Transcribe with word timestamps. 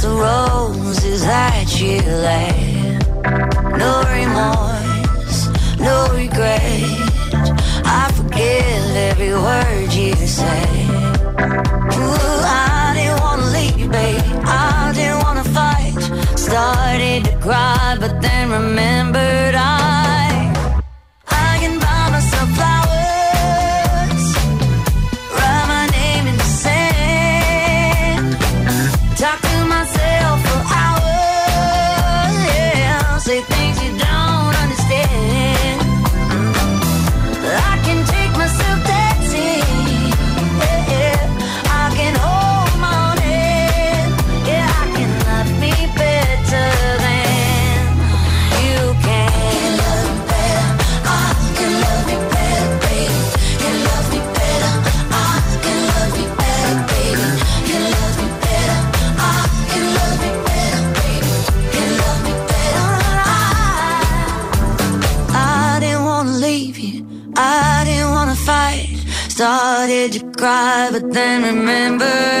The 0.00 0.10
roses 0.10 1.22
that 1.24 1.80
you 1.80 2.00
laid. 2.28 3.02
No 3.82 3.92
remorse, 4.18 5.48
no 5.80 6.06
regret. 6.14 6.84
I 7.84 8.08
forgive 8.14 8.94
every 9.10 9.32
word 9.32 9.92
you 9.92 10.14
say. 10.14 10.86
Ooh, 11.98 12.42
I 12.46 12.92
didn't 12.94 13.20
wanna 13.20 13.46
leave, 13.56 13.90
babe. 13.90 14.22
I 14.44 14.92
didn't 14.94 15.20
wanna 15.24 15.44
fight. 15.44 15.96
Started 16.38 17.24
to 17.24 17.36
cry, 17.38 17.96
but 17.98 18.22
then 18.22 18.50
remembered 18.50 19.37
but 70.90 71.12
then 71.12 71.42
remember. 71.42 72.37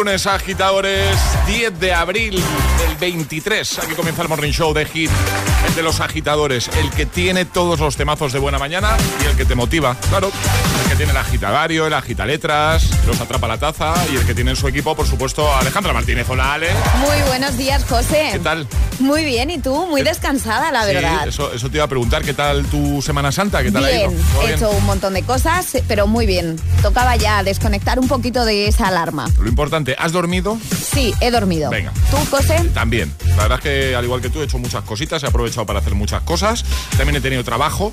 Lunes, 0.00 0.26
agitadores. 0.26 1.39
10 1.50 1.80
de 1.80 1.92
abril 1.92 2.30
del 2.78 2.96
23. 3.00 3.78
Aquí 3.80 3.94
comienza 3.94 4.22
el 4.22 4.28
Morning 4.28 4.52
Show 4.52 4.72
de 4.72 4.84
Hit. 4.86 5.10
El 5.66 5.74
de 5.74 5.82
los 5.82 6.00
agitadores. 6.00 6.68
El 6.78 6.90
que 6.90 7.06
tiene 7.06 7.44
todos 7.44 7.80
los 7.80 7.96
temazos 7.96 8.32
de 8.32 8.38
buena 8.38 8.58
mañana 8.58 8.96
y 9.22 9.26
el 9.26 9.36
que 9.36 9.44
te 9.44 9.54
motiva. 9.56 9.96
Claro. 10.10 10.30
El 10.84 10.90
que 10.90 10.96
tiene 10.96 11.10
el 11.10 11.18
agitadario, 11.18 11.86
el 11.88 11.92
agitaletras, 11.94 12.88
los 13.06 13.20
atrapa 13.20 13.48
la 13.48 13.58
taza 13.58 13.94
y 14.12 14.16
el 14.16 14.24
que 14.24 14.34
tiene 14.34 14.50
en 14.52 14.56
su 14.56 14.68
equipo, 14.68 14.94
por 14.94 15.06
supuesto, 15.08 15.52
Alejandra 15.56 15.92
Martínez. 15.92 16.26
Hola, 16.28 16.54
Ale. 16.54 16.68
Muy 17.00 17.20
buenos 17.28 17.56
días, 17.58 17.84
José. 17.84 18.28
¿Qué 18.32 18.38
tal? 18.38 18.66
Muy 19.00 19.24
bien, 19.24 19.50
¿y 19.50 19.58
tú? 19.58 19.86
Muy 19.88 20.02
descansada, 20.02 20.70
la 20.70 20.86
Sí, 20.86 20.94
verdad. 20.94 21.26
eso, 21.28 21.52
eso 21.52 21.68
te 21.68 21.76
iba 21.78 21.84
a 21.84 21.88
preguntar. 21.88 22.22
¿Qué 22.22 22.32
tal 22.34 22.64
tu 22.66 23.02
Semana 23.02 23.32
Santa? 23.32 23.62
¿Qué 23.62 23.72
tal 23.72 23.84
ha 23.84 23.90
ido? 23.92 24.08
Bien, 24.10 24.22
¿Todo 24.32 24.42
he 24.42 24.46
bien? 24.46 24.56
hecho 24.56 24.70
un 24.70 24.84
montón 24.86 25.14
de 25.14 25.22
cosas, 25.24 25.66
pero 25.88 26.06
muy 26.06 26.26
bien. 26.26 26.56
Tocaba 26.80 27.16
ya 27.16 27.42
desconectar 27.42 27.98
un 27.98 28.06
poquito 28.08 28.44
de 28.44 28.68
esa 28.68 28.86
alarma. 28.88 29.28
Lo 29.40 29.48
importante, 29.48 29.96
¿has 29.98 30.12
dormido? 30.12 30.56
Sí, 30.92 31.12
he 31.20 31.26
dormido. 31.30 31.39
Venga. 31.70 31.92
¿Tú, 32.10 32.16
José? 32.30 32.70
También. 32.74 33.12
La 33.36 33.42
verdad 33.42 33.58
es 33.58 33.64
que, 33.64 33.94
al 33.94 34.04
igual 34.04 34.20
que 34.20 34.30
tú, 34.30 34.40
he 34.40 34.44
hecho 34.44 34.58
muchas 34.58 34.84
cositas, 34.84 35.22
he 35.22 35.26
aprovechado 35.26 35.66
para 35.66 35.80
hacer 35.80 35.94
muchas 35.94 36.22
cosas. 36.22 36.64
También 36.96 37.16
he 37.16 37.20
tenido 37.20 37.44
trabajo, 37.44 37.92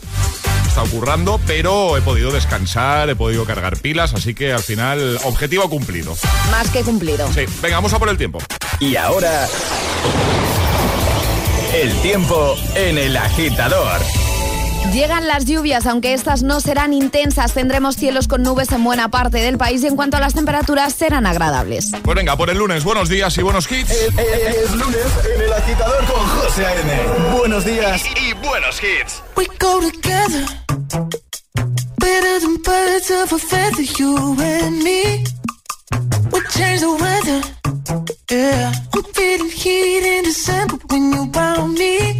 he 0.65 0.67
estado 0.67 0.87
currando, 0.87 1.39
pero 1.45 1.97
he 1.97 2.01
podido 2.01 2.31
descansar, 2.31 3.09
he 3.09 3.15
podido 3.15 3.45
cargar 3.45 3.77
pilas, 3.77 4.13
así 4.13 4.33
que 4.33 4.53
al 4.53 4.63
final, 4.63 5.19
objetivo 5.23 5.69
cumplido. 5.69 6.15
Más 6.51 6.69
que 6.69 6.81
cumplido. 6.81 7.31
Sí, 7.33 7.45
venga, 7.61 7.77
vamos 7.77 7.93
a 7.93 7.99
por 7.99 8.09
el 8.09 8.17
tiempo. 8.17 8.39
Y 8.79 8.95
ahora. 8.95 9.47
El 11.73 11.93
tiempo 12.01 12.55
en 12.75 12.97
el 12.97 13.15
agitador. 13.17 14.01
Llegan 14.93 15.27
las 15.27 15.45
lluvias, 15.45 15.85
aunque 15.85 16.13
estas 16.13 16.43
no 16.43 16.59
serán 16.59 16.93
intensas. 16.93 17.53
Tendremos 17.53 17.95
cielos 17.95 18.27
con 18.27 18.41
nubes 18.41 18.71
en 18.71 18.83
buena 18.83 19.09
parte 19.09 19.37
del 19.37 19.57
país 19.57 19.83
y 19.83 19.87
en 19.87 19.95
cuanto 19.95 20.17
a 20.17 20.19
las 20.19 20.33
temperaturas 20.33 20.93
serán 20.93 21.25
agradables. 21.27 21.91
Pues 22.01 22.15
venga, 22.15 22.35
por 22.35 22.49
el 22.49 22.57
lunes, 22.57 22.83
buenos 22.83 23.09
días 23.09 23.37
y 23.37 23.41
buenos 23.43 23.71
hits. 23.71 23.91
Es, 23.91 24.71
lunes 24.71 25.05
en 25.35 25.41
el 25.41 25.53
agitador 25.53 26.05
con 26.05 26.27
José 26.27 26.65
A.M. 26.65 27.37
Buenos 27.37 27.65
días. 27.65 28.01
Y, 28.15 28.29
y 28.29 28.33
buenos 28.33 28.81
hits. 28.81 29.21
We 29.35 29.45
go 29.59 29.79
together 29.79 30.45
better 32.07 32.39
than 32.39 32.57
birds 32.63 33.11
of 33.11 33.33
a 33.33 33.37
feather, 33.39 33.83
you 33.83 34.35
and 34.39 34.83
me. 34.83 35.23
We 36.31 36.39
change 36.55 36.81
the 36.81 36.91
weather. 37.03 37.41
Yeah, 38.31 38.71
I'm 38.93 39.03
feeling 39.13 39.49
heat 39.49 40.17
in 40.17 40.23
December 40.23 40.77
when 40.89 41.13
you 41.13 41.31
found 41.31 41.73
me. 41.73 42.19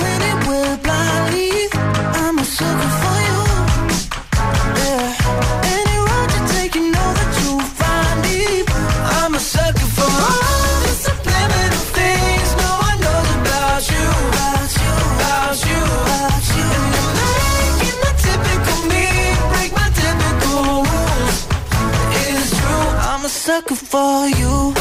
sucker 23.61 23.75
for 23.75 24.27
you. 24.27 24.80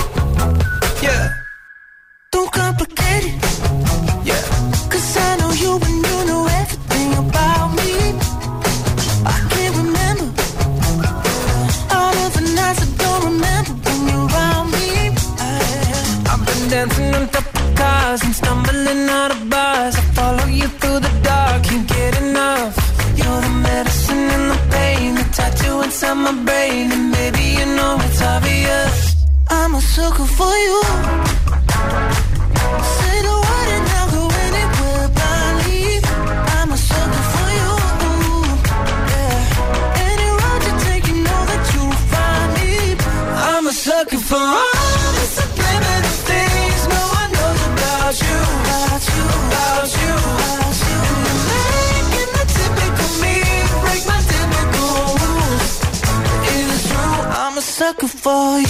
sucker 29.91 30.25
for 30.39 30.55
you. 30.67 30.81
Say 32.97 33.17
the 33.27 33.37
word 33.47 33.69
and 33.77 33.87
I'll 33.99 34.11
go 34.15 34.23
anywhere 34.47 35.09
by 35.19 35.41
me. 35.61 35.81
I'm 36.57 36.71
a 36.71 36.79
sucker 36.79 37.25
for 37.33 37.49
you. 37.59 37.71
Yeah. 39.11 40.07
Any 40.11 40.29
road 40.41 40.63
you 40.69 40.75
take, 40.87 41.05
you 41.11 41.17
know 41.27 41.43
that 41.51 41.63
you'll 41.73 42.01
find 42.13 42.49
me. 42.59 42.71
I'm 43.51 43.67
a 43.67 43.73
sucker 43.73 44.23
for 44.31 44.45
all 44.63 45.11
the 45.19 45.27
subliminal 45.39 46.17
things 46.31 46.81
no 46.95 47.03
one 47.19 47.31
knows 47.37 47.61
about 47.73 48.15
you, 48.27 48.39
about 48.63 49.03
you, 49.11 49.25
about 49.43 49.91
you. 50.03 50.15
You're 50.87 51.43
making 51.51 52.31
the 52.39 52.45
typical 52.57 53.11
me 53.23 53.37
break 53.83 54.03
my 54.13 54.21
typical 54.31 54.95
rules. 55.25 55.71
It 56.55 56.67
is 56.75 56.83
true, 56.91 57.17
I'm 57.43 57.59
a 57.59 57.61
sucker 57.61 58.07
for 58.07 58.61
you. 58.61 58.70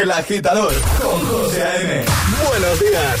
El 0.00 0.10
agitador 0.12 0.72
con 0.98 1.26
José 1.26 1.62
A.M. 1.62 2.04
Buenos 2.48 2.80
días. 2.80 3.20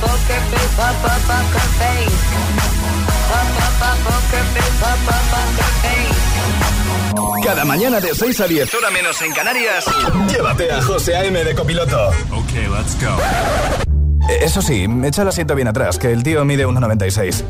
poker 0.00 0.40
face, 0.40 0.96
face. 1.78 2.16
Poker 4.04 4.44
face, 4.80 5.02
face. 5.82 6.22
Cada 7.44 7.64
mañana 7.64 8.00
de 8.00 8.14
6 8.14 8.40
a 8.40 8.46
10, 8.46 8.74
hora 8.74 8.90
menos 8.90 9.20
en 9.22 9.32
Canarias, 9.32 9.84
llévate 10.28 10.70
a 10.70 10.80
José 10.82 11.16
A.M. 11.16 11.44
de 11.44 11.54
copiloto. 11.54 12.08
Ok, 12.30 12.52
let's 12.70 12.96
go. 13.00 13.16
Eso 14.40 14.62
sí, 14.62 14.86
echa 15.04 15.22
el 15.22 15.28
asiento 15.28 15.54
bien 15.54 15.68
atrás, 15.68 15.98
que 15.98 16.12
el 16.12 16.22
tío 16.22 16.44
mide 16.44 16.66
1,96. 16.66 17.44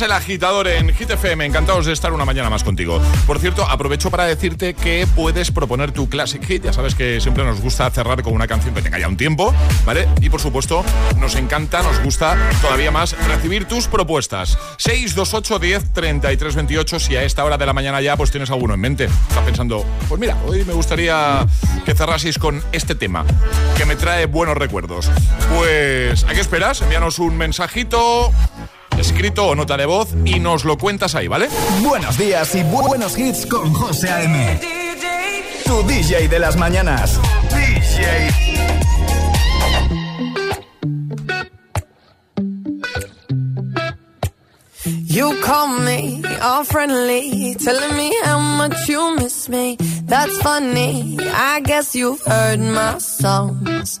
El 0.00 0.12
agitador 0.12 0.66
en 0.66 0.94
Hit 0.94 1.10
FM, 1.10 1.44
encantados 1.44 1.84
de 1.84 1.92
estar 1.92 2.12
una 2.14 2.24
mañana 2.24 2.48
más 2.48 2.64
contigo. 2.64 3.02
Por 3.26 3.38
cierto, 3.38 3.68
aprovecho 3.68 4.10
para 4.10 4.24
decirte 4.24 4.72
que 4.72 5.06
puedes 5.14 5.50
proponer 5.50 5.92
tu 5.92 6.08
Classic 6.08 6.42
Hit, 6.42 6.64
ya 6.64 6.72
sabes 6.72 6.94
que 6.94 7.20
siempre 7.20 7.44
nos 7.44 7.60
gusta 7.60 7.90
cerrar 7.90 8.22
con 8.22 8.32
una 8.32 8.46
canción 8.46 8.74
que 8.74 8.80
tenga 8.80 8.98
ya 8.98 9.08
un 9.08 9.18
tiempo, 9.18 9.54
¿vale? 9.84 10.08
Y 10.22 10.30
por 10.30 10.40
supuesto, 10.40 10.84
nos 11.18 11.34
encanta, 11.34 11.82
nos 11.82 12.02
gusta 12.02 12.38
todavía 12.62 12.90
más 12.90 13.14
recibir 13.26 13.66
tus 13.66 13.88
propuestas. 13.88 14.56
628 14.78 15.58
10 15.58 15.92
33 15.92 16.54
28, 16.54 16.98
si 16.98 17.16
a 17.16 17.22
esta 17.22 17.44
hora 17.44 17.58
de 17.58 17.66
la 17.66 17.74
mañana 17.74 18.00
ya 18.00 18.16
pues 18.16 18.30
tienes 18.30 18.50
alguno 18.50 18.72
en 18.72 18.80
mente. 18.80 19.04
Estás 19.04 19.44
pensando, 19.44 19.84
pues 20.08 20.18
mira, 20.18 20.36
hoy 20.46 20.64
me 20.64 20.72
gustaría 20.72 21.46
que 21.84 21.94
cerraseis 21.94 22.38
con 22.38 22.62
este 22.72 22.94
tema, 22.94 23.26
que 23.76 23.84
me 23.84 23.96
trae 23.96 24.24
buenos 24.24 24.56
recuerdos. 24.56 25.10
Pues, 25.54 26.24
¿a 26.24 26.28
qué 26.28 26.40
esperas? 26.40 26.80
Envíanos 26.80 27.18
un 27.18 27.36
mensajito 27.36 28.32
escrito 29.00 29.46
o 29.46 29.54
nota 29.54 29.76
de 29.76 29.86
voz 29.86 30.08
y 30.24 30.38
nos 30.38 30.64
lo 30.64 30.78
cuentas 30.78 31.14
ahí, 31.14 31.26
¿vale? 31.28 31.48
Buenos 31.82 32.16
días 32.18 32.54
y 32.54 32.58
bu- 32.60 32.86
buenos 32.86 33.18
hits 33.18 33.46
con 33.46 33.72
José 33.72 34.10
A.M. 34.10 34.60
Tu 35.64 35.82
DJ 35.84 36.28
de 36.28 36.38
las 36.38 36.56
mañanas. 36.56 37.18
DJ. 37.50 38.30
You 44.84 45.38
call 45.42 45.78
me 45.80 46.22
all 46.40 46.64
friendly, 46.64 47.54
telling 47.56 47.96
me 47.96 48.16
how 48.24 48.38
much 48.38 48.88
you 48.88 49.16
miss 49.16 49.48
me. 49.48 49.76
That's 50.04 50.40
funny. 50.40 51.18
I 51.20 51.60
guess 51.60 51.94
you've 51.94 52.20
heard 52.22 52.60
my 52.60 52.96
songs. 52.98 54.00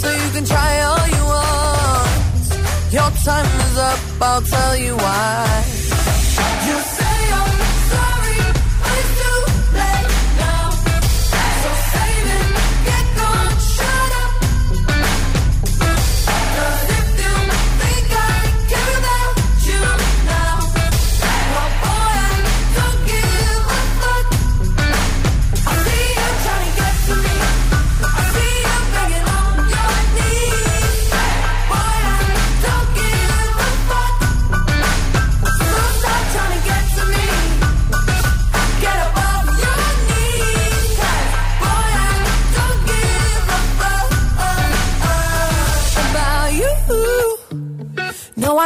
so 0.00 0.10
you 0.10 0.30
can 0.32 0.44
try 0.44 0.70
all 0.88 1.06
you 1.16 1.24
want. 1.32 2.92
Your 2.92 3.10
time 3.24 3.48
is 3.66 3.78
up, 3.78 4.00
I'll 4.22 4.42
tell 4.42 4.76
you 4.76 4.96
why. 4.96 5.77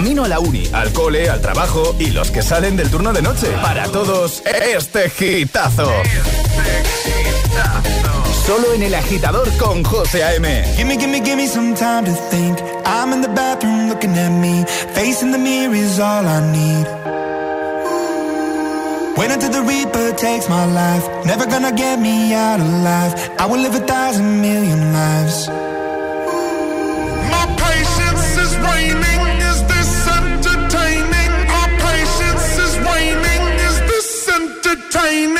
Camino 0.00 0.24
a 0.24 0.28
la 0.28 0.40
uni, 0.40 0.66
al 0.72 0.94
cole, 0.94 1.28
al 1.28 1.42
trabajo 1.42 1.94
y 1.98 2.06
los 2.12 2.30
que 2.30 2.40
salen 2.40 2.74
del 2.74 2.88
turno 2.88 3.12
de 3.12 3.20
noche. 3.20 3.48
Para 3.60 3.86
todos, 3.88 4.42
este 4.46 5.10
gitazo. 5.10 5.92
Solo 8.46 8.72
en 8.72 8.82
el 8.84 8.94
agitador 8.94 9.54
con 9.58 9.84
José 9.84 10.24
A.M. 10.24 10.64
Gimme, 10.74 10.96
gimme, 10.96 11.20
gimme 11.22 11.46
some 11.46 11.74
time 11.74 12.06
to 12.06 12.14
think. 12.30 12.58
I'm 12.86 13.12
in 13.12 13.20
the 13.20 13.28
bathroom 13.28 13.90
looking 13.90 14.16
at 14.16 14.30
me. 14.30 14.64
Facing 14.94 15.32
the 15.32 15.38
mirror 15.38 15.74
is 15.74 15.98
all 15.98 16.26
I 16.26 16.50
need. 16.50 16.86
Wait 19.18 19.30
until 19.30 19.50
the 19.50 19.60
Reaper 19.60 20.16
takes 20.16 20.48
my 20.48 20.64
life. 20.64 21.06
Never 21.26 21.44
gonna 21.44 21.72
get 21.72 22.00
me 22.00 22.32
out 22.32 22.58
alive. 22.58 23.12
I 23.38 23.44
will 23.44 23.60
live 23.60 23.74
a 23.74 23.86
thousand 23.86 24.40
million 24.40 24.94
lives. 24.94 25.50
Time. 34.90 35.39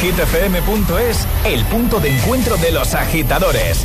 hitfm.es, 0.00 1.26
el 1.44 1.64
punto 1.66 2.00
de 2.00 2.10
encuentro 2.10 2.56
de 2.56 2.70
los 2.72 2.94
agitadores 2.94 3.84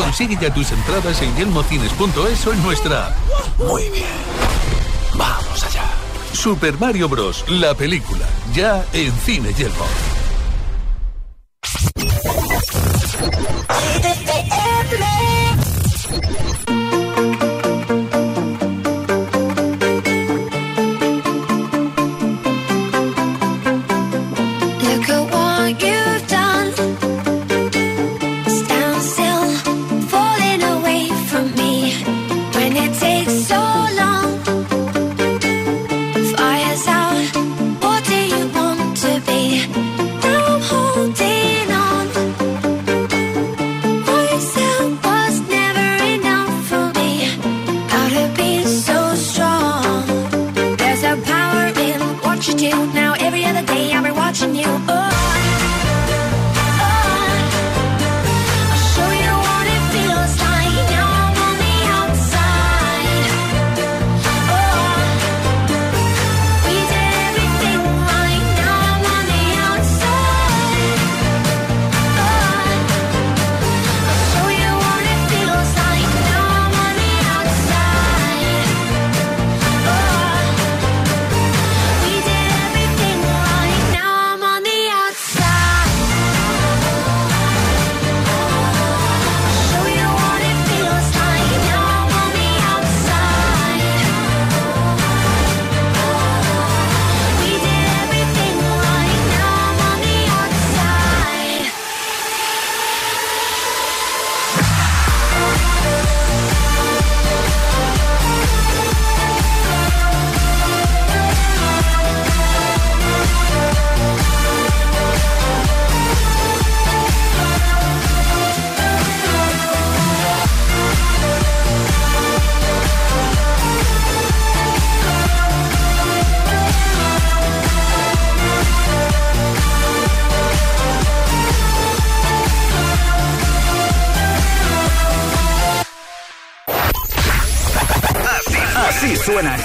Consigue 0.00 0.38
ya 0.40 0.52
tus 0.52 0.72
entradas 0.72 1.20
en 1.20 1.36
yelmocines.es 1.36 2.46
o 2.46 2.52
en 2.52 2.62
nuestra. 2.62 3.14
Muy 3.58 3.82
bien. 3.90 4.06
Vamos 5.14 5.62
allá. 5.62 5.84
Super 6.32 6.78
Mario 6.78 7.08
Bros. 7.08 7.44
La 7.48 7.74
película. 7.74 8.26
Ya 8.54 8.84
en 8.94 9.12
Cine 9.12 9.52
Yelmo. 9.52 9.84
you 54.60 54.68
up. 54.88 55.19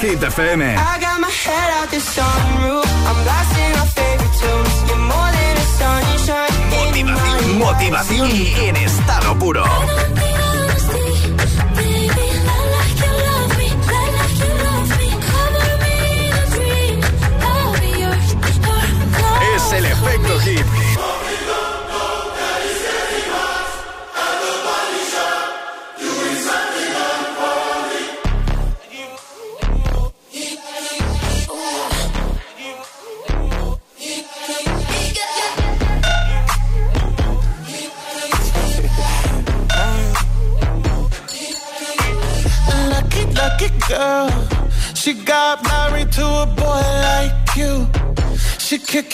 Hit 0.06 0.20
FM. 0.20 1.05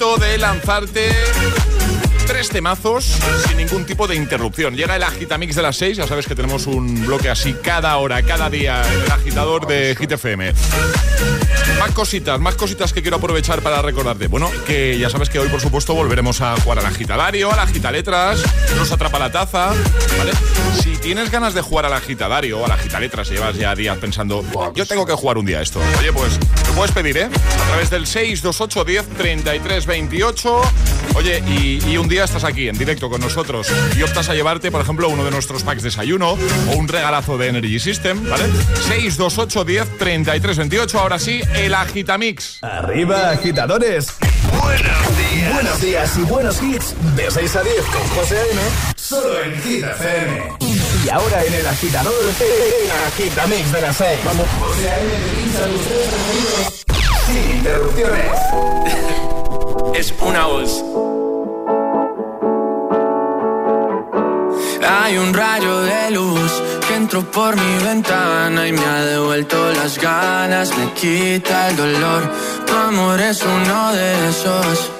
De 0.00 0.38
lanzarte 0.38 1.10
tres 2.26 2.48
temazos 2.48 3.18
sin 3.46 3.58
ningún 3.58 3.84
tipo 3.84 4.06
de 4.06 4.16
interrupción. 4.16 4.74
Llega 4.74 4.96
el 4.96 5.02
Agitamix 5.02 5.54
de 5.56 5.60
las 5.60 5.76
6, 5.76 5.98
ya 5.98 6.06
sabes 6.06 6.26
que 6.26 6.34
tenemos 6.34 6.66
un 6.66 7.04
bloque 7.04 7.28
así 7.28 7.52
cada 7.52 7.94
hora, 7.98 8.22
cada 8.22 8.48
día 8.48 8.80
el 8.80 9.12
agitador 9.12 9.66
de 9.66 9.94
Hit 10.00 10.12
FM. 10.12 10.54
Más 11.78 11.90
cositas, 11.90 12.40
más 12.40 12.54
cositas 12.54 12.94
que 12.94 13.02
quiero 13.02 13.18
aprovechar 13.18 13.60
para 13.60 13.82
recordarte. 13.82 14.26
Bueno, 14.28 14.50
que 14.66 14.98
ya 14.98 15.10
sabes 15.10 15.28
que 15.28 15.38
hoy, 15.38 15.48
por 15.48 15.60
supuesto, 15.60 15.94
volveremos 15.94 16.40
a 16.40 16.58
jugar 16.60 16.78
al 16.78 16.86
agitadario, 16.86 17.52
al 17.52 17.58
agitaletras, 17.58 18.42
nos 18.76 18.90
atrapa 18.92 19.18
la 19.18 19.30
taza, 19.30 19.72
¿vale? 20.16 20.32
Si 20.82 20.96
tienes 20.96 21.30
ganas 21.30 21.52
de 21.52 21.60
jugar 21.60 21.84
al 21.84 21.92
agitadario 21.92 22.60
o 22.60 22.64
al 22.64 22.72
agitaletras, 22.72 23.28
llevas 23.28 23.54
ya 23.56 23.74
días 23.74 23.98
pensando, 23.98 24.42
yo 24.74 24.86
tengo 24.86 25.04
que 25.04 25.12
jugar 25.12 25.36
un 25.36 25.44
día 25.44 25.60
esto. 25.60 25.78
Oye, 25.98 26.10
pues 26.10 26.38
puedes 26.80 26.94
pedir, 26.94 27.18
¿eh? 27.18 27.24
A 27.24 27.66
través 27.68 27.90
del 27.90 28.06
628 28.06 28.84
10 28.86 29.08
33 29.18 29.84
28. 29.84 30.62
Oye, 31.14 31.42
y, 31.46 31.78
y 31.86 31.98
un 31.98 32.08
día 32.08 32.24
estás 32.24 32.42
aquí 32.42 32.70
en 32.70 32.78
directo 32.78 33.10
con 33.10 33.20
nosotros 33.20 33.70
y 33.98 34.02
optas 34.02 34.30
a 34.30 34.34
llevarte, 34.34 34.70
por 34.70 34.80
ejemplo, 34.80 35.10
uno 35.10 35.22
de 35.22 35.30
nuestros 35.30 35.62
packs 35.62 35.82
de 35.82 35.90
desayuno 35.90 36.38
o 36.70 36.76
un 36.76 36.88
regalazo 36.88 37.36
de 37.36 37.48
Energy 37.48 37.78
System, 37.78 38.26
¿vale? 38.30 38.44
628 38.88 39.64
10 39.66 39.98
33 39.98 40.56
28. 40.56 40.98
Ahora 40.98 41.18
sí, 41.18 41.42
el 41.54 41.74
Agitamix. 41.74 42.62
Arriba, 42.62 43.28
agitadores. 43.28 44.14
Buenos 44.62 45.18
días. 45.18 45.52
Buenos 45.52 45.80
días 45.82 46.16
y 46.16 46.22
buenos 46.22 46.62
hits. 46.62 46.94
De 47.14 47.30
6 47.30 47.56
a 47.56 47.62
10 47.62 47.76
con 47.84 48.08
José 48.08 48.38
A.M. 48.38 48.60
Solo 48.96 49.42
en 49.42 49.62
Hit 49.62 49.84
FM. 49.84 50.52
Y 51.04 51.08
ahora 51.08 51.44
en 51.44 51.54
el 51.54 51.66
agitador, 51.66 52.12
el 52.40 52.90
Agitamix 53.06 53.72
de 53.72 53.80
las 53.80 53.96
6. 53.96 54.18
Vamos. 54.24 54.46
Sin 57.26 57.56
interrupciones. 57.56 58.32
es 59.94 60.14
una 60.20 60.46
voz. 60.46 60.84
Hay 64.88 65.16
un 65.16 65.32
rayo 65.32 65.80
de 65.82 66.10
luz 66.10 66.62
que 66.86 66.94
entró 66.96 67.22
por 67.30 67.56
mi 67.56 67.84
ventana 67.84 68.68
y 68.68 68.72
me 68.72 68.84
ha 68.84 69.04
devuelto 69.04 69.72
las 69.72 69.98
ganas, 69.98 70.76
me 70.76 70.92
quita 70.92 71.68
el 71.70 71.76
dolor. 71.76 72.30
Tu 72.66 72.74
amor 72.74 73.20
es 73.20 73.42
uno 73.42 73.92
de 73.92 74.28
esos 74.28 74.99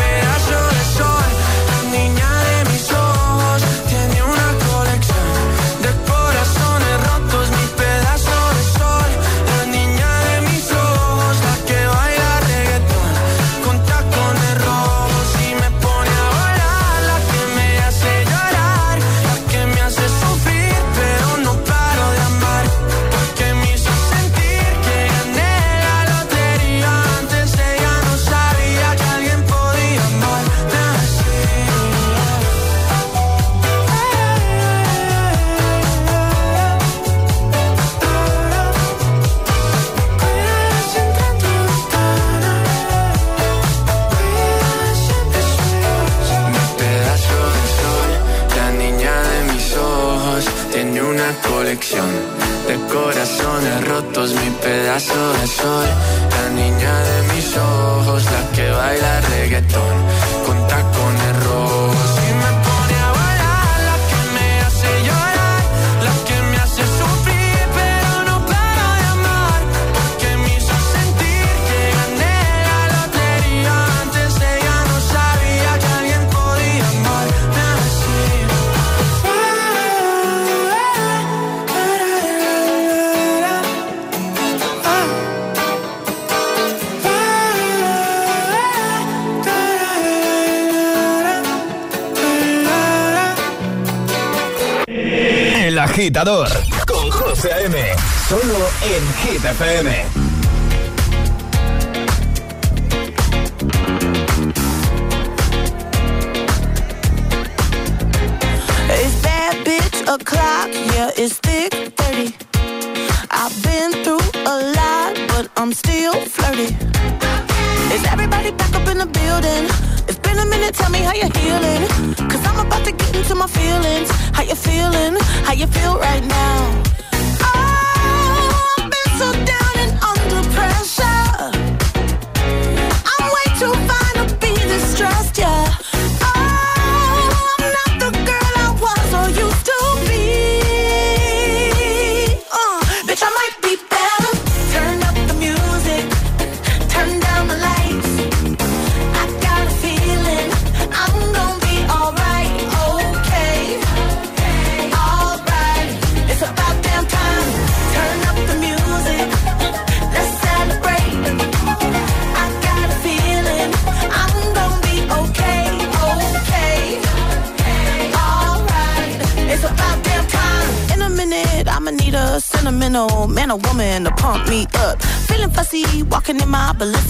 agitador 96.11 96.49
con 96.85 97.09
José 97.09 97.53
A.M. 97.53 97.77
Solo 98.27 98.67
en 98.83 99.13
Hit 99.21 99.45
FM. 99.45 100.05
It's 108.89 109.21
bad 109.21 109.55
bitch 109.63 110.01
o'clock, 110.07 110.69
yeah, 110.93 111.11
it's 111.15 111.39
thick 111.39 111.71
30. 111.95 112.35
I've 113.31 113.63
been 113.63 113.91
through 114.03 114.19
a 114.45 114.55
lot, 114.75 115.15
but 115.29 115.49
I'm 115.55 115.71
still 115.71 116.13
flirty. 116.25 116.75
Is 117.93 118.03
everybody 118.11 118.51
back 118.51 118.75
up 118.75 118.87
in 118.89 118.97
the 118.97 119.05
building? 119.05 119.65
It's 120.09 120.19
been 120.19 120.37
a 120.37 120.45
minute, 120.45 120.75
tell 120.75 120.89
me 120.89 120.99
how 120.99 121.13
you're 121.13 121.31
healing. 121.39 121.87
Cause 122.29 122.45
I'm 122.45 122.65
about 122.65 122.83
to 122.83 122.91
get 122.91 123.15
into 123.15 123.35
my 123.35 123.47
feelings. 123.47 124.11
How 124.33 124.43
you 124.43 124.55
feeling? 124.55 125.15
How 125.45 125.53
you 125.53 125.67
feel 125.67 126.00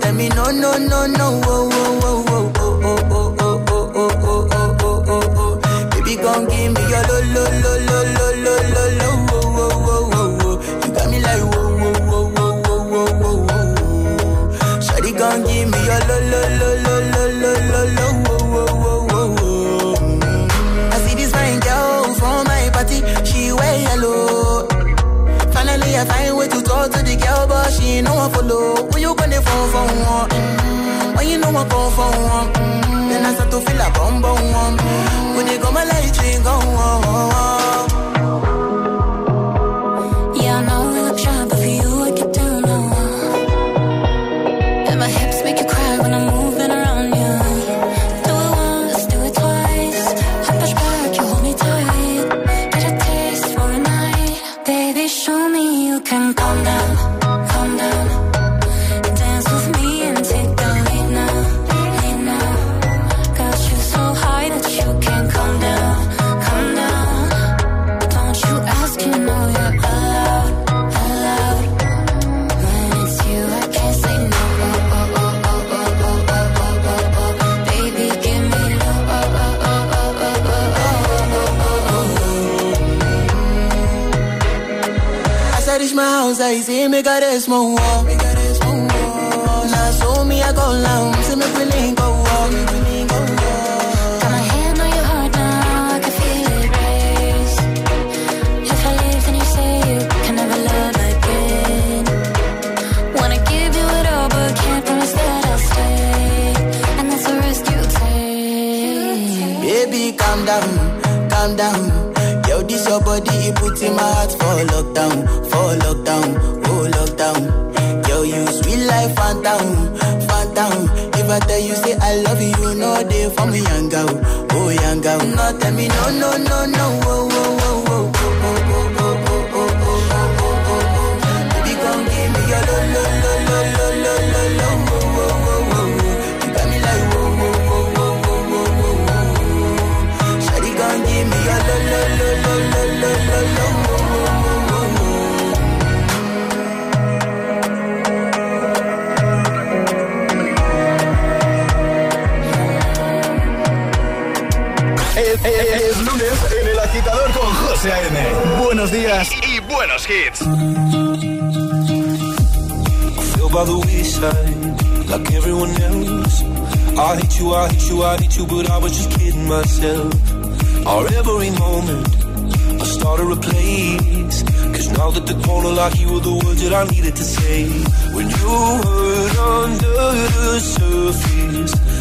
Let 0.00 0.14
me 0.14 0.28
know, 0.28 0.50
no, 0.50 0.78
no, 0.78 1.06
no. 1.06 1.17
tu 33.58 33.64
fila 33.66 33.97
Smoke. 87.48 87.77
Es 155.58 155.98
lunes 155.98 156.38
en 156.60 156.68
El 156.68 156.78
Agitador 156.78 157.32
con 157.32 157.52
José 157.52 157.92
A.M. 157.92 158.62
Buenos 158.62 158.92
días 158.92 159.28
y, 159.32 159.56
y 159.56 159.60
buenos 159.60 160.08
hits. 160.08 160.40
I 160.40 160.44
feel 163.34 163.48
by 163.48 163.64
the 163.64 163.76
wayside, 163.84 165.08
like 165.08 165.32
everyone 165.34 165.70
else. 165.82 166.44
I 166.96 167.16
hate 167.16 167.40
you, 167.40 167.54
I 167.54 167.68
hate 167.70 167.88
you, 167.90 168.04
I 168.04 168.16
hate 168.18 168.36
you, 168.36 168.46
but 168.46 168.70
I 168.70 168.78
was 168.78 168.92
just 168.96 169.10
kidding 169.18 169.48
myself. 169.48 170.14
Our 170.86 171.06
every 171.08 171.50
moment, 171.50 172.06
I 172.80 172.84
started 172.84 173.28
a 173.32 173.36
place. 173.36 174.44
Cause 174.44 174.88
now 174.96 175.10
that 175.10 175.26
the 175.26 175.34
corner 175.44 175.70
like 175.70 175.98
you 175.98 176.12
were 176.12 176.20
the 176.20 176.34
words 176.34 176.62
that 176.62 176.72
I 176.72 176.84
needed 176.84 177.16
to 177.16 177.24
say. 177.24 177.68
When 178.14 178.30
you 178.30 178.36
hurt 178.38 179.38
under 179.38 180.14
the 180.38 180.60
surface. 180.60 181.97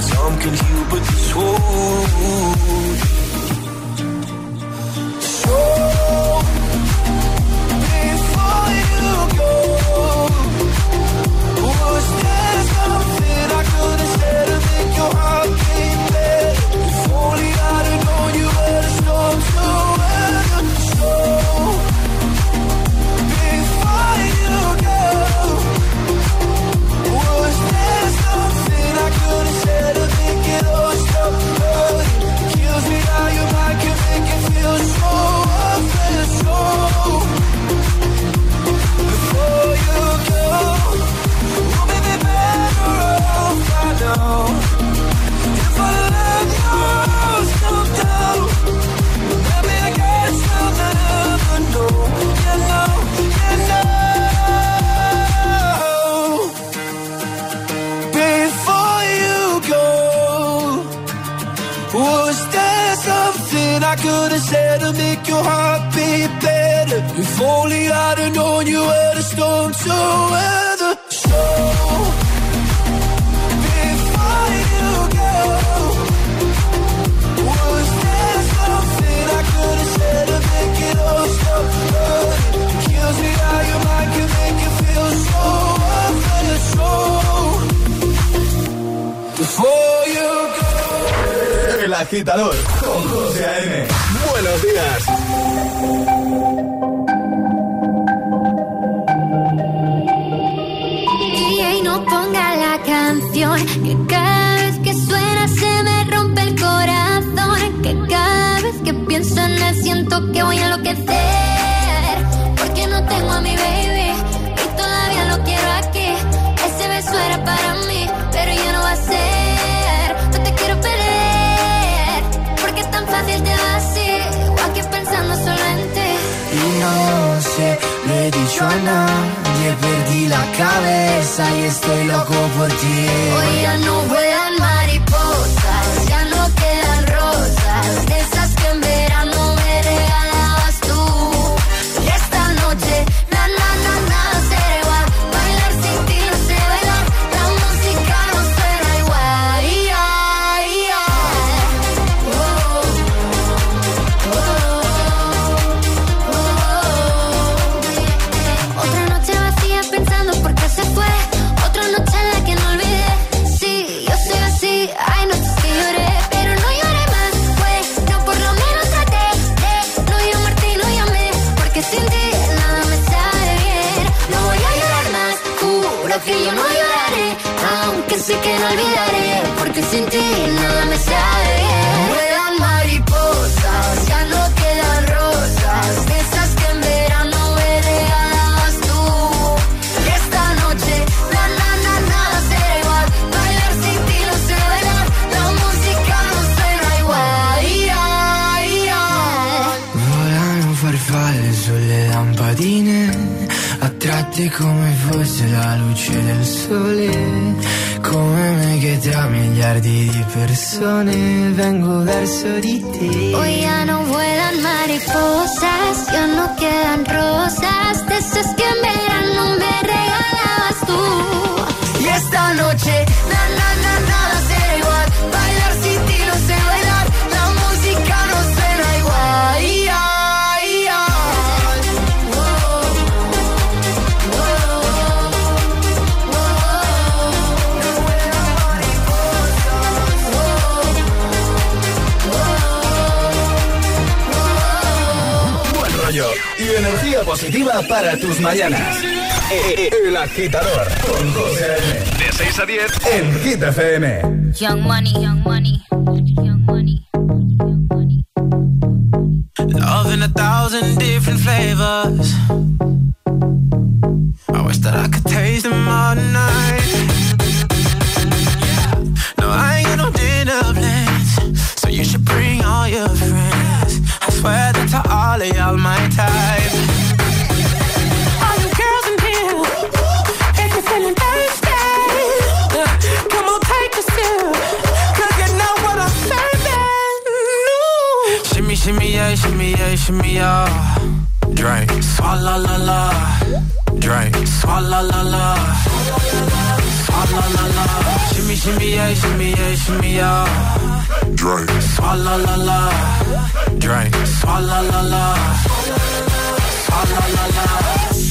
Cause 0.00 0.16
I'm 0.16 0.38
confused 0.38 0.88
but 0.88 1.04
told 1.28 3.19
pienso 128.60 128.64
a 128.64 128.78
nadie, 128.82 129.76
perdí 129.80 130.28
la 130.28 130.44
cabeza 130.56 131.56
y 131.56 131.62
estoy 131.64 132.04
loco 132.04 132.34
por 132.56 132.68
ti. 132.68 133.06
Hoy 133.36 133.62
ya 133.62 133.76
no 133.78 134.02
voy 134.02 134.29
vengo 210.80 212.04
di 212.60 212.80
te. 212.80 213.34
Hoy 213.36 213.60
ya 213.60 213.84
no 213.84 214.02
vuelan 214.04 214.62
mariposas, 214.62 216.06
ya 216.10 216.26
no 216.26 216.56
quedan 216.56 217.04
rosas, 217.04 218.06
de 218.06 218.16
esas 218.16 218.54
que 218.54 218.64
en 218.64 218.80
verano 218.80 219.56
me 219.58 219.82
regalabas 219.82 220.78
tú. 220.86 222.02
Y 222.02 222.08
esta 222.08 222.54
noche, 222.54 223.04
positiva 247.40 247.82
para 247.88 248.16
tus 248.18 248.38
mañanas. 248.40 248.98
E- 249.50 249.88
e- 249.88 250.08
El 250.08 250.16
agitador 250.16 250.86
con 251.06 251.32
José. 251.32 251.76
De 252.18 252.32
6 252.32 252.58
a 252.58 252.66
10 252.66 252.92
en 253.12 253.40
Hit 253.40 253.62
FM. 253.62 254.52
Young 254.60 254.82
money, 254.82 255.12
young 255.12 255.42
money. 255.42 255.80
Love 259.72 260.12
in 260.12 260.22
a 260.22 260.28
thousand 260.28 260.98
different 260.98 261.40
flavors. 261.40 262.34
I 264.52 264.62
wish 264.62 264.78
that 264.78 264.94
I 264.94 265.08
could 265.08 265.24
taste 265.24 265.62
them 265.64 265.88
all 265.88 266.14
night. 266.16 266.82
No, 269.38 269.48
I 269.48 269.78
ain't 269.78 269.88
got 269.88 269.96
no 269.98 270.10
dinner 270.10 270.60
plans. 270.74 271.80
So 271.80 271.88
you 271.88 272.04
should 272.04 272.24
bring 272.24 272.62
all 272.64 272.86
your 272.86 273.08
friends. 273.08 274.00
I 274.20 274.30
swear 274.30 274.72
that 274.74 274.88
to 274.90 275.10
all 275.10 275.40
of 275.40 275.56
y'all 275.56 275.76
my 275.78 275.96
type. 276.14 276.49
Shimmy, 289.96 289.96
yeah, 289.96 289.96
shimmy, 289.96 290.34
yeah. 290.34 290.98
Drink. 291.54 291.90
Swalla 292.02 292.56
la 292.62 292.76
la. 292.88 293.00
Drink. 293.98 294.36
Swalla 294.46 295.00
la 295.02 295.22
la. 295.22 295.54
Swalla 297.04 297.44
la 297.56 297.64
la. 297.76 297.84
Shimmy, 298.32 298.54
shimmy, 298.54 298.94
yeah, 298.94 299.14
shimmy, 299.14 299.50
yeah, 299.50 299.74
shimmy, 299.74 300.14
yeah. 300.14 300.46
Drink. 301.34 301.70
Swalla 301.94 302.34
la 302.46 302.56
la. 302.68 302.80
Drink. 303.78 304.14
Swalla 304.38 304.80
la 304.90 305.00
la. 305.12 305.34
Swalla 306.84 307.22
la 307.34 307.46
la. 307.56 308.29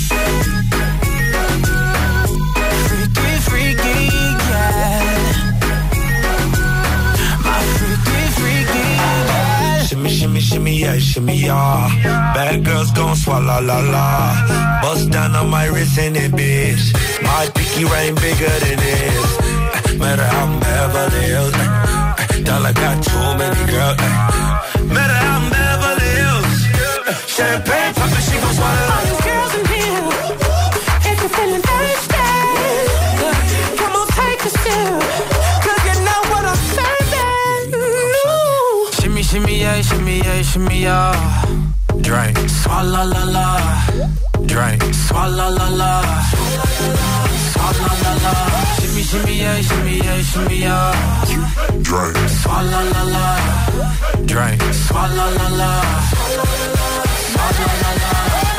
Shimmy, 10.49 10.77
yeah, 10.79 10.97
shimmy, 10.97 11.35
yeah. 11.35 11.87
Bad 12.33 12.65
girls 12.65 12.91
gon' 12.91 13.15
swallow 13.15 13.61
la 13.61 13.79
la. 13.79 14.81
Bust 14.81 15.11
down 15.11 15.35
on 15.35 15.49
my 15.49 15.65
wrist 15.67 15.97
in 15.97 16.15
it, 16.15 16.31
bitch. 16.31 16.83
My 17.21 17.45
pinky 17.53 17.83
ring 17.85 18.15
bigger 18.15 18.55
than 18.65 18.77
this. 18.77 19.37
Eh, 19.37 19.97
Matter 19.97 20.23
how 20.23 20.45
I'm 20.45 20.59
Beverly 20.59 21.21
Hills. 21.31 21.53
eh, 21.53 22.37
eh, 22.39 22.43
Dollar 22.43 22.73
got 22.73 23.03
too 23.03 23.27
many 23.37 23.63
girls. 23.71 23.97
Matter 24.95 25.13
how 25.23 25.37
I'm 25.39 25.49
Beverly 25.53 26.09
Hills. 26.19 26.57
Champagne 27.35 27.93
poppin', 27.93 28.21
she 28.27 28.37
gon' 28.41 28.53
swallow. 28.55 29.18
Shimmy, 39.39 39.61
yeah, 39.61 39.81
shimmy, 39.81 40.17
yeah, 40.17 40.41
shimmy, 40.41 40.81
yeah. 40.81 41.45
Drink. 42.01 42.37
Swalla 42.59 43.05
la 43.05 43.23
la. 43.23 43.45
Drink. 44.45 44.83
Swalla 44.91 45.47
la 45.57 45.69
la. 45.79 46.03
Swalla 47.53 47.91
la 48.03 48.13
la. 48.23 48.33
Shimmy, 48.81 49.01
shimmy, 49.01 49.39
yeah, 49.39 49.61
shimmy, 49.61 49.97
yeah, 49.97 50.21
shimmy, 50.23 50.57
yeah. 50.59 51.25
Drink. 51.87 52.17
Swalla 52.41 52.81
la 52.91 53.03
la. 53.15 53.27
Drink. 54.25 54.61
Swalla 54.73 55.25
la 55.37 55.47
la. 55.55 55.71
Swalla 57.31 57.67
la 57.81 57.91
la. 58.01 58.58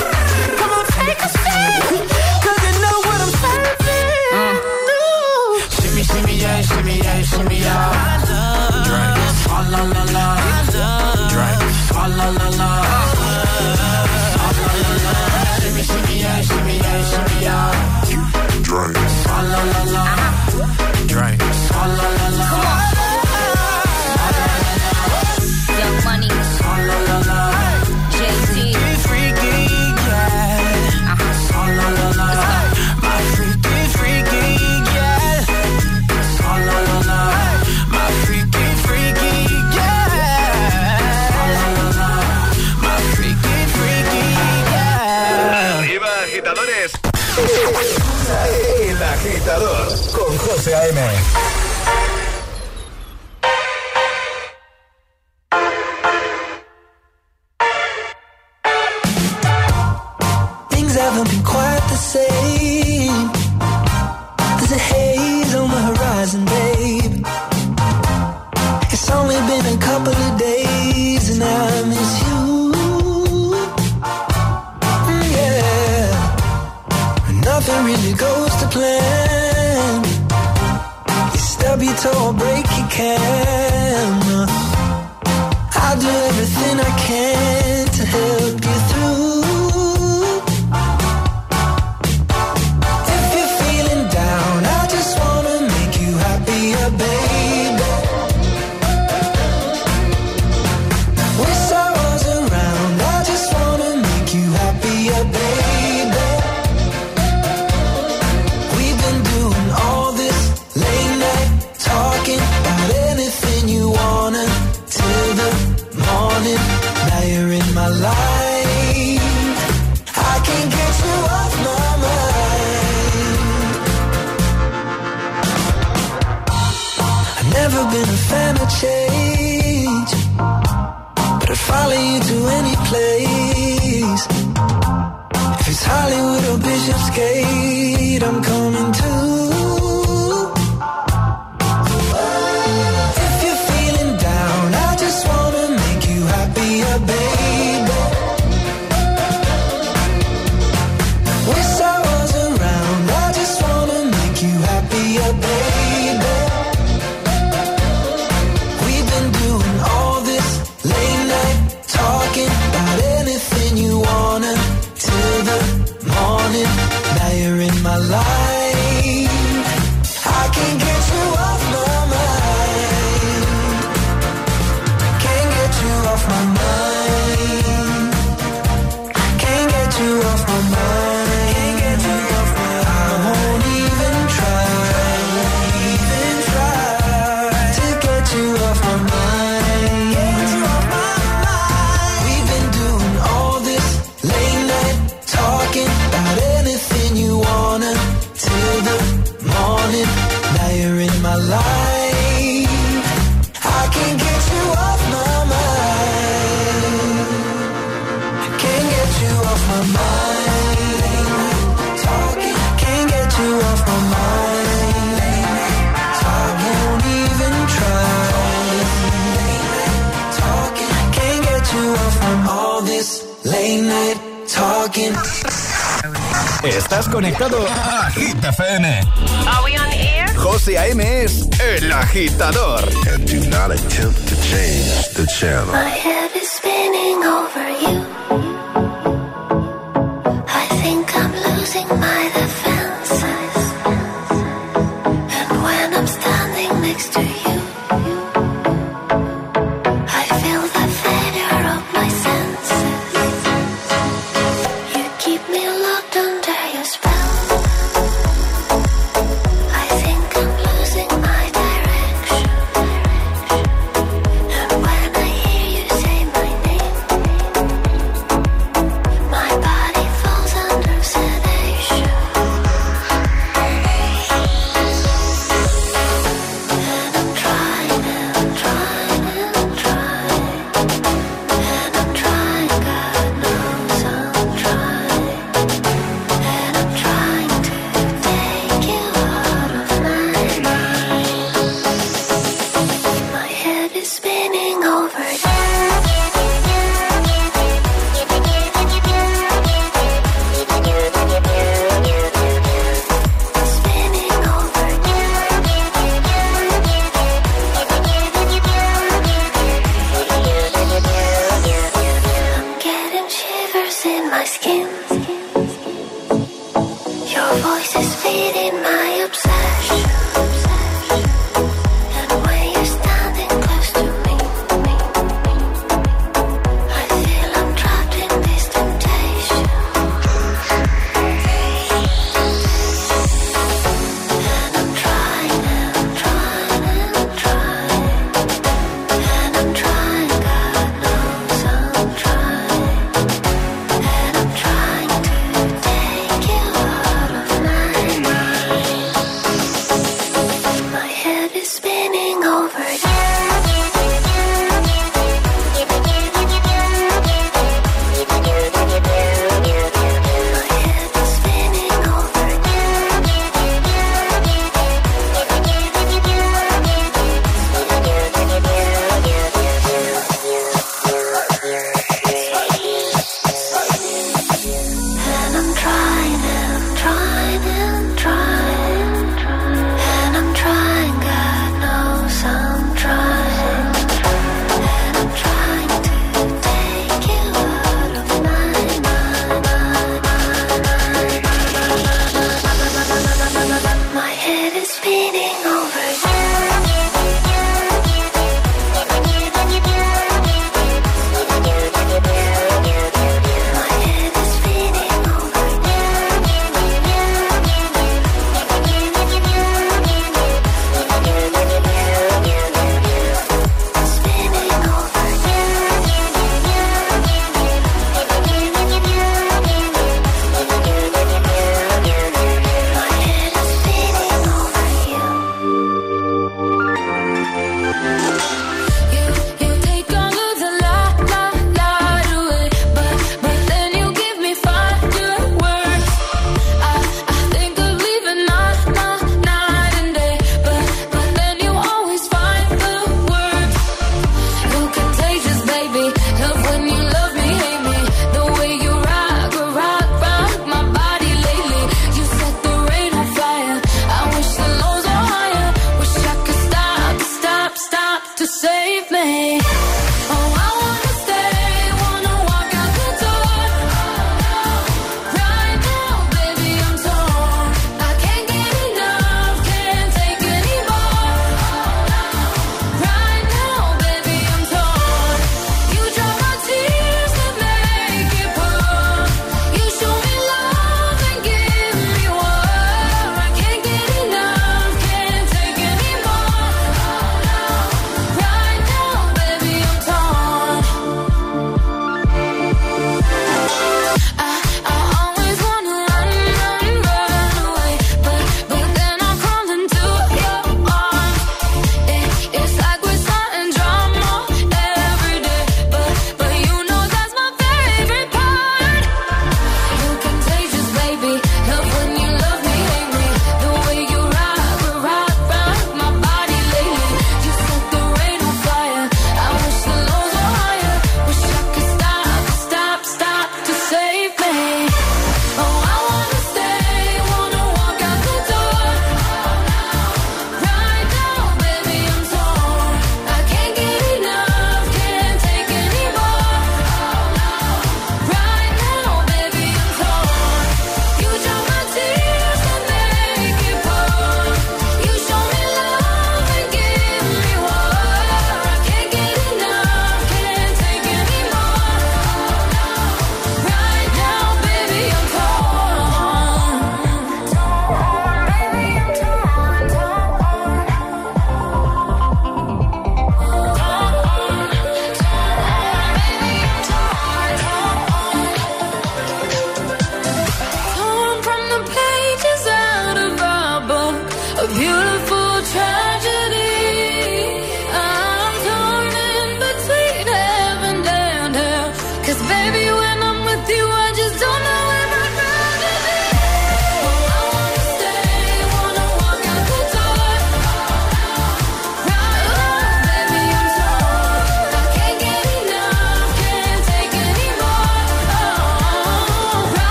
yeah, 6.41 6.61
shimmy, 6.61 6.97
yeah, 6.97 7.21
shimmy, 7.21 7.57
yeah. 7.59 7.91
Drink. 8.87 9.17
Swalla 9.41 9.81
la 9.93 10.03
la. 10.15 10.25
Drink. 11.33 11.61
Swalla 11.87 12.27
la 12.37 12.47
la. 12.59 12.69
La 13.61 13.93
la. 15.05 15.13
Shimmy, 15.61 15.83
shimmy, 15.83 16.15
yeah, 16.19 16.41
shimmy, 16.41 16.75
yeah, 16.77 16.99
shimmy, 17.11 17.37
yeah. 17.45 17.71
Drink. 18.67 18.97
Swalla 19.21 19.59
la 19.71 19.81
la. 19.95 20.05
Drink. 21.07 21.41
Swalla 21.41 22.07
la 22.17 22.25
la. 22.25 22.30
Young 22.30 22.30
agitador 49.41 49.87
con 50.11 50.37
José 50.37 50.75
A.M. 50.75 51.01
Things 60.69 60.95
haven't 60.95 61.29
been 61.29 61.43
quite 61.43 61.81
the 61.89 61.97
same. 61.97 62.41
care 83.01 83.50
agitador. 232.11 233.00